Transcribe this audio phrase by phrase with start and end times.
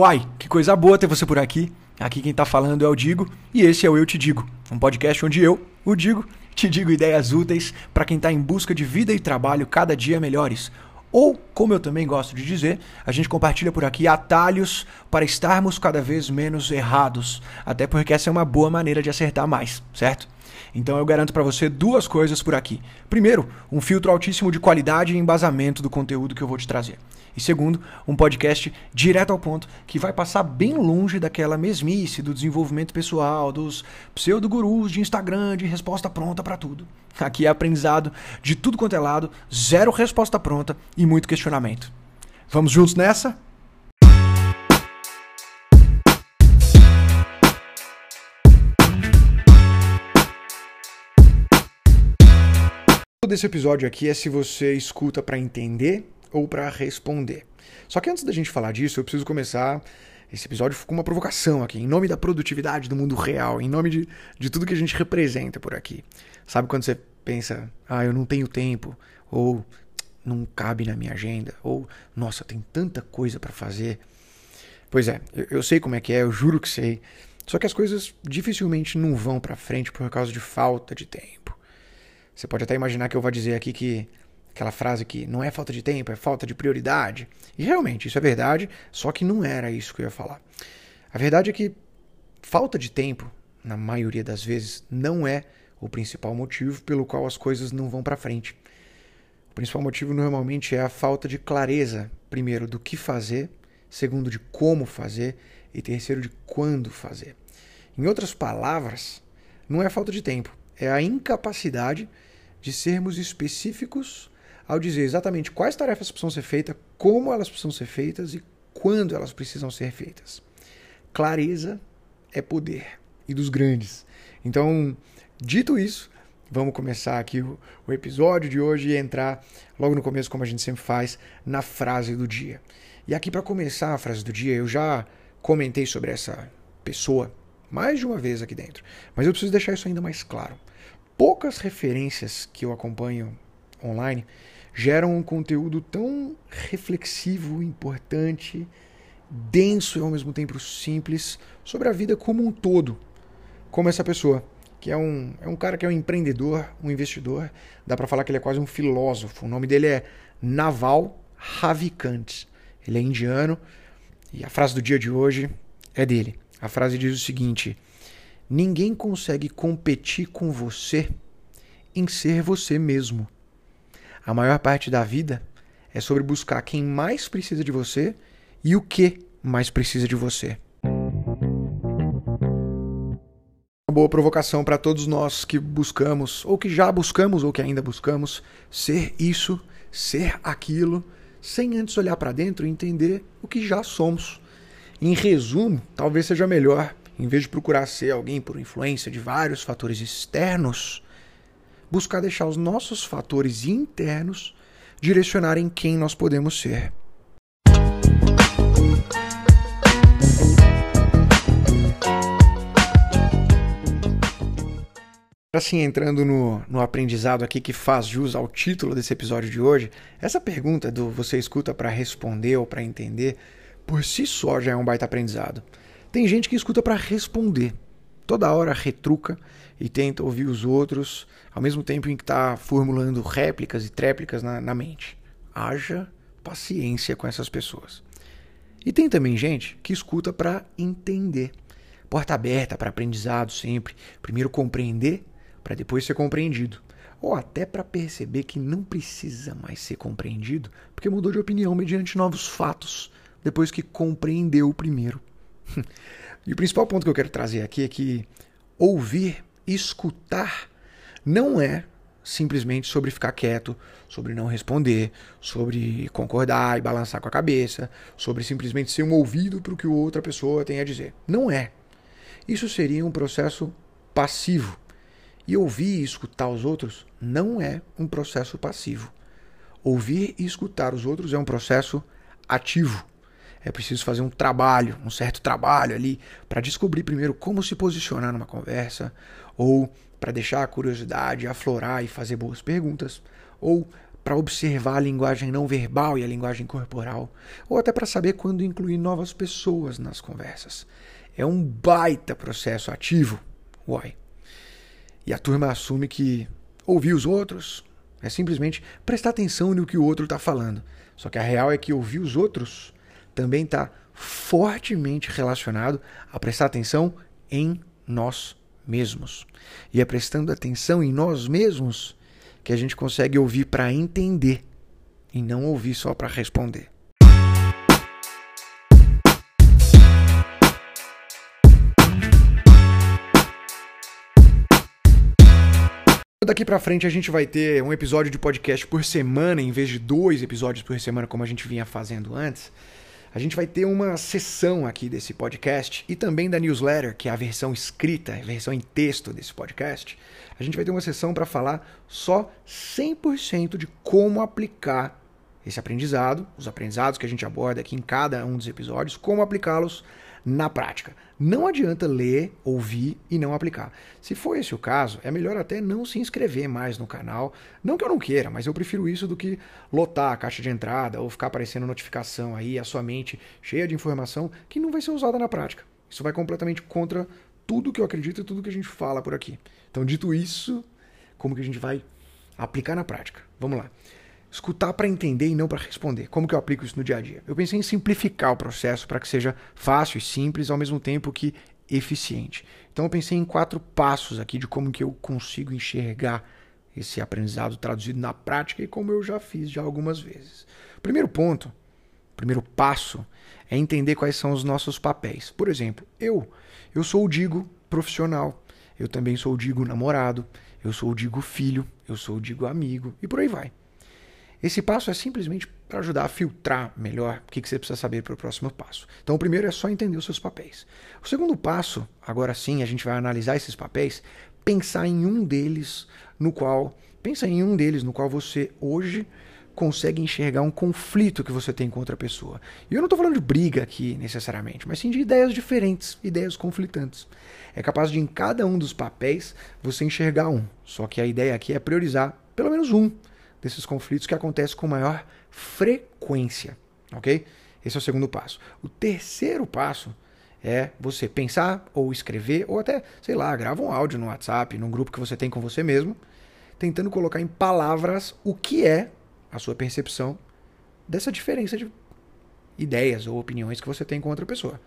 [0.00, 1.70] Uai, que coisa boa ter você por aqui.
[1.98, 4.78] Aqui quem tá falando é o Digo e esse é o Eu Te Digo, um
[4.78, 8.82] podcast onde eu, o Digo, te digo ideias úteis para quem tá em busca de
[8.82, 10.72] vida e trabalho cada dia melhores.
[11.12, 15.78] Ou, como eu também gosto de dizer, a gente compartilha por aqui atalhos para estarmos
[15.78, 20.26] cada vez menos errados, até porque essa é uma boa maneira de acertar mais, certo?
[20.74, 22.80] Então eu garanto para você duas coisas por aqui.
[23.08, 26.98] Primeiro, um filtro altíssimo de qualidade e embasamento do conteúdo que eu vou te trazer.
[27.36, 32.34] E segundo, um podcast direto ao ponto que vai passar bem longe daquela mesmice do
[32.34, 36.86] desenvolvimento pessoal, dos pseudo-gurus de Instagram, de resposta pronta para tudo.
[37.18, 41.92] Aqui é aprendizado de tudo quanto é lado, zero resposta pronta e muito questionamento.
[42.48, 43.38] Vamos juntos nessa?
[53.30, 57.46] Desse episódio aqui é se você escuta para entender ou para responder.
[57.88, 59.80] Só que antes da gente falar disso, eu preciso começar
[60.32, 63.88] esse episódio com uma provocação aqui, em nome da produtividade do mundo real, em nome
[63.88, 66.04] de, de tudo que a gente representa por aqui.
[66.44, 68.96] Sabe quando você pensa, ah, eu não tenho tempo,
[69.30, 69.64] ou
[70.24, 73.98] não cabe na minha agenda, ou nossa, tem tanta coisa para fazer.
[74.90, 77.00] Pois é, eu, eu sei como é que é, eu juro que sei.
[77.46, 81.59] Só que as coisas dificilmente não vão para frente por causa de falta de tempo.
[82.40, 84.08] Você pode até imaginar que eu vou dizer aqui que
[84.50, 87.28] aquela frase que não é falta de tempo, é falta de prioridade.
[87.58, 90.40] E realmente, isso é verdade, só que não era isso que eu ia falar.
[91.12, 91.74] A verdade é que
[92.40, 93.30] falta de tempo,
[93.62, 95.44] na maioria das vezes, não é
[95.78, 98.56] o principal motivo pelo qual as coisas não vão para frente.
[99.50, 103.50] O principal motivo normalmente é a falta de clareza, primeiro, do que fazer,
[103.90, 105.36] segundo, de como fazer
[105.74, 107.36] e terceiro, de quando fazer.
[107.98, 109.22] Em outras palavras,
[109.68, 112.08] não é falta de tempo, é a incapacidade
[112.60, 114.30] de sermos específicos
[114.70, 119.16] ao dizer exatamente quais tarefas precisam ser feitas, como elas precisam ser feitas e quando
[119.16, 120.40] elas precisam ser feitas.
[121.12, 121.80] Clareza
[122.32, 124.06] é poder e dos grandes.
[124.44, 124.96] Então,
[125.38, 126.08] dito isso,
[126.48, 129.44] vamos começar aqui o, o, episódio de hoje e entrar
[129.76, 132.60] logo no começo, como a gente sempre faz, na frase do dia.
[133.08, 135.04] E aqui, para começar a frase do dia, eu já
[135.42, 136.48] comentei sobre essa
[136.84, 137.34] pessoa
[137.68, 138.84] mais de uma vez aqui dentro,
[139.16, 140.56] mas eu preciso deixar isso ainda mais claro
[141.20, 143.38] poucas referências que eu acompanho
[143.84, 144.24] online
[144.72, 148.66] geram um conteúdo tão reflexivo, importante,
[149.28, 152.98] denso e ao mesmo tempo simples sobre a vida como um todo,
[153.70, 154.42] como essa pessoa,
[154.80, 157.50] que é um, é um cara que é um empreendedor, um investidor,
[157.86, 159.44] dá para falar que ele é quase um filósofo.
[159.44, 160.04] O nome dele é
[160.40, 162.46] Naval Ravikant.
[162.88, 163.58] Ele é indiano
[164.32, 165.50] e a frase do dia de hoje
[165.94, 166.38] é dele.
[166.62, 167.76] A frase diz o seguinte:
[168.52, 171.08] Ninguém consegue competir com você
[171.94, 173.28] em ser você mesmo.
[174.26, 175.40] A maior parte da vida
[175.94, 178.12] é sobre buscar quem mais precisa de você
[178.64, 180.58] e o que mais precisa de você.
[183.88, 187.80] Uma boa provocação para todos nós que buscamos, ou que já buscamos, ou que ainda
[187.80, 189.60] buscamos, ser isso,
[189.92, 191.04] ser aquilo,
[191.40, 194.40] sem antes olhar para dentro e entender o que já somos.
[195.00, 199.62] Em resumo, talvez seja melhor em vez de procurar ser alguém por influência de vários
[199.62, 201.02] fatores externos,
[201.90, 204.56] buscar deixar os nossos fatores internos
[205.02, 206.90] direcionarem quem nós podemos ser.
[215.52, 219.90] Assim, entrando no, no aprendizado aqui que faz jus ao título desse episódio de hoje,
[220.22, 223.36] essa pergunta do você escuta para responder ou para entender,
[223.86, 225.62] por si só já é um baita aprendizado.
[226.12, 227.72] Tem gente que escuta para responder.
[228.26, 229.38] Toda hora retruca
[229.78, 234.42] e tenta ouvir os outros, ao mesmo tempo em que está formulando réplicas e tréplicas
[234.42, 235.16] na, na mente.
[235.54, 236.08] Haja
[236.42, 238.02] paciência com essas pessoas.
[238.84, 241.52] E tem também gente que escuta para entender.
[242.08, 243.94] Porta aberta para aprendizado sempre.
[244.20, 245.24] Primeiro compreender,
[245.62, 246.82] para depois ser compreendido.
[247.20, 252.18] Ou até para perceber que não precisa mais ser compreendido, porque mudou de opinião mediante
[252.18, 253.12] novos fatos,
[253.44, 255.20] depois que compreendeu o primeiro.
[256.46, 258.26] E o principal ponto que eu quero trazer aqui é que
[258.78, 260.70] ouvir, escutar,
[261.24, 261.84] não é
[262.24, 263.76] simplesmente sobre ficar quieto,
[264.08, 269.60] sobre não responder, sobre concordar e balançar com a cabeça, sobre simplesmente ser um ouvido
[269.60, 271.12] para o que outra pessoa tem a dizer.
[271.26, 271.72] Não é.
[272.48, 273.72] Isso seria um processo
[274.14, 274.78] passivo.
[275.46, 279.12] E ouvir e escutar os outros não é um processo passivo.
[279.82, 282.02] Ouvir e escutar os outros é um processo
[282.48, 283.04] ativo
[283.64, 286.18] é preciso fazer um trabalho, um certo trabalho ali,
[286.48, 289.12] para descobrir primeiro como se posicionar numa conversa,
[289.56, 293.22] ou para deixar a curiosidade aflorar e fazer boas perguntas,
[293.60, 293.88] ou
[294.22, 297.32] para observar a linguagem não verbal e a linguagem corporal,
[297.68, 300.86] ou até para saber quando incluir novas pessoas nas conversas.
[301.36, 303.40] É um baita processo ativo,
[303.86, 304.14] uai.
[305.26, 306.48] E a turma assume que
[306.86, 307.84] ouvir os outros
[308.22, 310.82] é simplesmente prestar atenção no que o outro está falando.
[311.16, 312.92] Só que a real é que ouvir os outros
[313.40, 315.98] também está fortemente relacionado
[316.30, 317.14] a prestar atenção
[317.50, 318.54] em nós
[318.86, 319.46] mesmos.
[319.94, 322.14] E é prestando atenção em nós mesmos
[322.62, 324.62] que a gente consegue ouvir para entender
[325.32, 326.90] e não ouvir só para responder.
[336.44, 339.88] Daqui para frente a gente vai ter um episódio de podcast por semana em vez
[339.88, 342.70] de dois episódios por semana como a gente vinha fazendo antes
[343.32, 347.32] a gente vai ter uma sessão aqui desse podcast e também da newsletter, que é
[347.32, 350.18] a versão escrita, a versão em texto desse podcast.
[350.58, 355.20] A gente vai ter uma sessão para falar só 100% de como aplicar
[355.64, 359.42] esse aprendizado, os aprendizados que a gente aborda aqui em cada um dos episódios, como
[359.42, 360.04] aplicá-los
[360.44, 361.14] na prática.
[361.38, 363.92] Não adianta ler, ouvir e não aplicar.
[364.20, 367.52] Se for esse o caso, é melhor até não se inscrever mais no canal.
[367.82, 369.58] Não que eu não queira, mas eu prefiro isso do que
[369.92, 373.94] lotar a caixa de entrada ou ficar aparecendo notificação aí, a sua mente cheia de
[373.94, 375.84] informação que não vai ser usada na prática.
[376.08, 377.26] Isso vai completamente contra
[377.66, 379.58] tudo que eu acredito e tudo que a gente fala por aqui.
[379.90, 380.84] Então, dito isso,
[381.38, 382.04] como que a gente vai
[382.58, 383.40] aplicar na prática?
[383.58, 383.90] Vamos lá
[384.50, 386.28] escutar para entender e não para responder.
[386.28, 387.42] Como que eu aplico isso no dia a dia?
[387.46, 391.32] Eu pensei em simplificar o processo para que seja fácil e simples ao mesmo tempo
[391.32, 391.54] que
[391.88, 392.64] eficiente.
[392.92, 396.48] Então eu pensei em quatro passos aqui de como que eu consigo enxergar
[396.96, 400.66] esse aprendizado traduzido na prática e como eu já fiz já algumas vezes.
[401.02, 401.72] primeiro ponto,
[402.36, 403.24] primeiro passo
[403.70, 405.50] é entender quais são os nossos papéis.
[405.50, 406.50] Por exemplo, eu,
[406.94, 408.62] eu sou o digo profissional,
[408.98, 410.44] eu também sou o digo namorado,
[410.82, 413.72] eu sou o digo filho, eu sou o digo amigo e por aí vai.
[414.62, 418.34] Esse passo é simplesmente para ajudar a filtrar melhor o que você precisa saber para
[418.34, 419.06] o próximo passo.
[419.22, 420.86] Então, o primeiro é só entender os seus papéis.
[421.22, 424.22] O segundo passo, agora sim, a gente vai analisar esses papéis,
[424.64, 426.06] pensar em um deles
[426.38, 429.26] no qual, pensa em um deles no qual você hoje
[429.74, 432.60] consegue enxergar um conflito que você tem com outra pessoa.
[432.90, 436.54] E eu não estou falando de briga aqui necessariamente, mas sim de ideias diferentes, ideias
[436.54, 437.26] conflitantes.
[437.74, 440.64] É capaz de em cada um dos papéis você enxergar um.
[440.84, 443.10] Só que a ideia aqui é priorizar pelo menos um
[443.60, 446.76] desses conflitos que acontecem com maior frequência,
[447.12, 447.44] ok?
[447.84, 448.60] Esse é o segundo passo.
[448.82, 450.14] O terceiro passo
[450.62, 454.90] é você pensar ou escrever, ou até, sei lá, grava um áudio no WhatsApp, num
[454.90, 456.16] grupo que você tem com você mesmo,
[456.78, 459.10] tentando colocar em palavras o que é
[459.50, 460.38] a sua percepção
[461.08, 461.90] dessa diferença de
[462.78, 464.80] ideias ou opiniões que você tem com outra pessoa.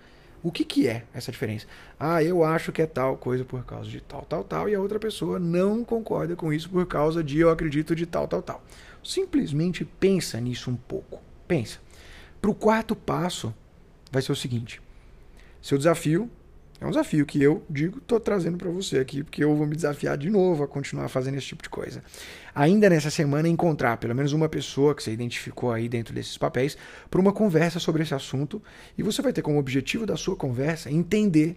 [0.43, 1.65] O que, que é essa diferença?
[1.97, 4.79] Ah, eu acho que é tal coisa por causa de tal, tal, tal, e a
[4.79, 8.61] outra pessoa não concorda com isso por causa de eu acredito de tal, tal, tal.
[9.01, 11.21] Simplesmente pensa nisso um pouco.
[11.47, 11.79] Pensa.
[12.41, 13.53] Para o quarto passo,
[14.11, 14.81] vai ser o seguinte:
[15.61, 16.29] seu desafio
[16.83, 19.73] é um desafio que eu digo, estou trazendo para você aqui, porque eu vou me
[19.73, 22.03] desafiar de novo a continuar fazendo esse tipo de coisa.
[22.53, 26.77] Ainda nessa semana, encontrar pelo menos uma pessoa que você identificou aí dentro desses papéis
[27.09, 28.61] para uma conversa sobre esse assunto,
[28.97, 31.55] e você vai ter como objetivo da sua conversa entender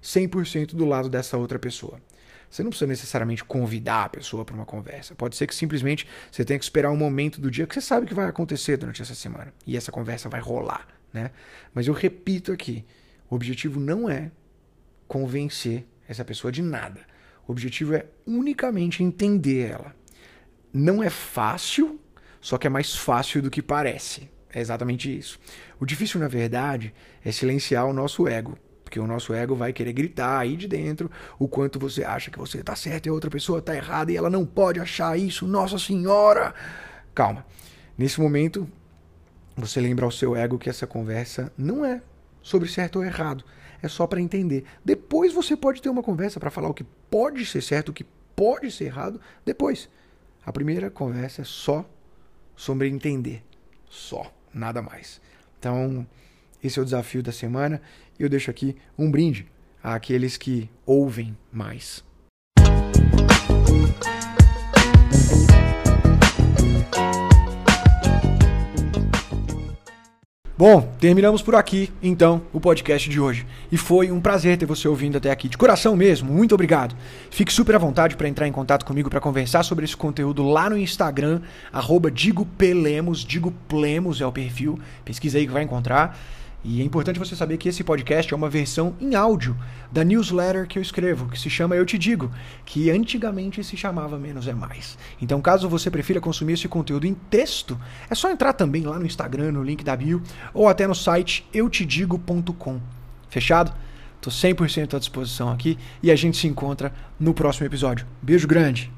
[0.00, 2.00] 100% do lado dessa outra pessoa.
[2.48, 5.12] Você não precisa necessariamente convidar a pessoa para uma conversa.
[5.12, 8.06] Pode ser que simplesmente você tenha que esperar um momento do dia que você sabe
[8.06, 9.52] que vai acontecer durante essa semana.
[9.66, 10.86] E essa conversa vai rolar.
[11.12, 11.32] Né?
[11.74, 12.84] Mas eu repito aqui:
[13.28, 14.30] o objetivo não é
[15.08, 17.00] convencer essa pessoa de nada.
[17.46, 19.96] O objetivo é unicamente entender ela.
[20.72, 21.98] Não é fácil,
[22.40, 24.30] só que é mais fácil do que parece.
[24.52, 25.40] É exatamente isso.
[25.80, 28.56] O difícil, na verdade, é silenciar o nosso ego.
[28.84, 32.38] Porque o nosso ego vai querer gritar aí de dentro o quanto você acha que
[32.38, 35.46] você está certo e a outra pessoa está errada e ela não pode achar isso.
[35.46, 36.54] Nossa Senhora!
[37.14, 37.44] Calma.
[37.98, 38.66] Nesse momento,
[39.56, 42.00] você lembra ao seu ego que essa conversa não é
[42.40, 43.44] sobre certo ou errado
[43.82, 44.64] é só para entender.
[44.84, 48.04] Depois você pode ter uma conversa para falar o que pode ser certo, o que
[48.34, 49.88] pode ser errado, depois.
[50.44, 51.88] A primeira conversa é só
[52.56, 53.42] sobre entender.
[53.88, 55.20] Só, nada mais.
[55.58, 56.06] Então,
[56.62, 57.80] esse é o desafio da semana.
[58.18, 59.50] Eu deixo aqui um brinde
[59.82, 62.04] àqueles que ouvem mais.
[70.58, 73.46] Bom, terminamos por aqui, então, o podcast de hoje.
[73.70, 76.96] E foi um prazer ter você ouvindo até aqui, de coração mesmo, muito obrigado.
[77.30, 80.68] Fique super à vontade para entrar em contato comigo para conversar sobre esse conteúdo lá
[80.68, 86.18] no Instagram, arroba DigoPlemos, Digo Plemos é o perfil, pesquisa aí que vai encontrar.
[86.64, 89.56] E é importante você saber que esse podcast é uma versão em áudio
[89.92, 92.30] da newsletter que eu escrevo, que se chama Eu Te Digo,
[92.64, 94.98] que antigamente se chamava Menos é Mais.
[95.22, 97.78] Então, caso você prefira consumir esse conteúdo em texto,
[98.10, 100.20] é só entrar também lá no Instagram, no link da bio,
[100.52, 102.80] ou até no site eutedigo.com.
[103.28, 103.72] Fechado?
[104.20, 108.04] Tô 100% à disposição aqui e a gente se encontra no próximo episódio.
[108.20, 108.97] Beijo grande!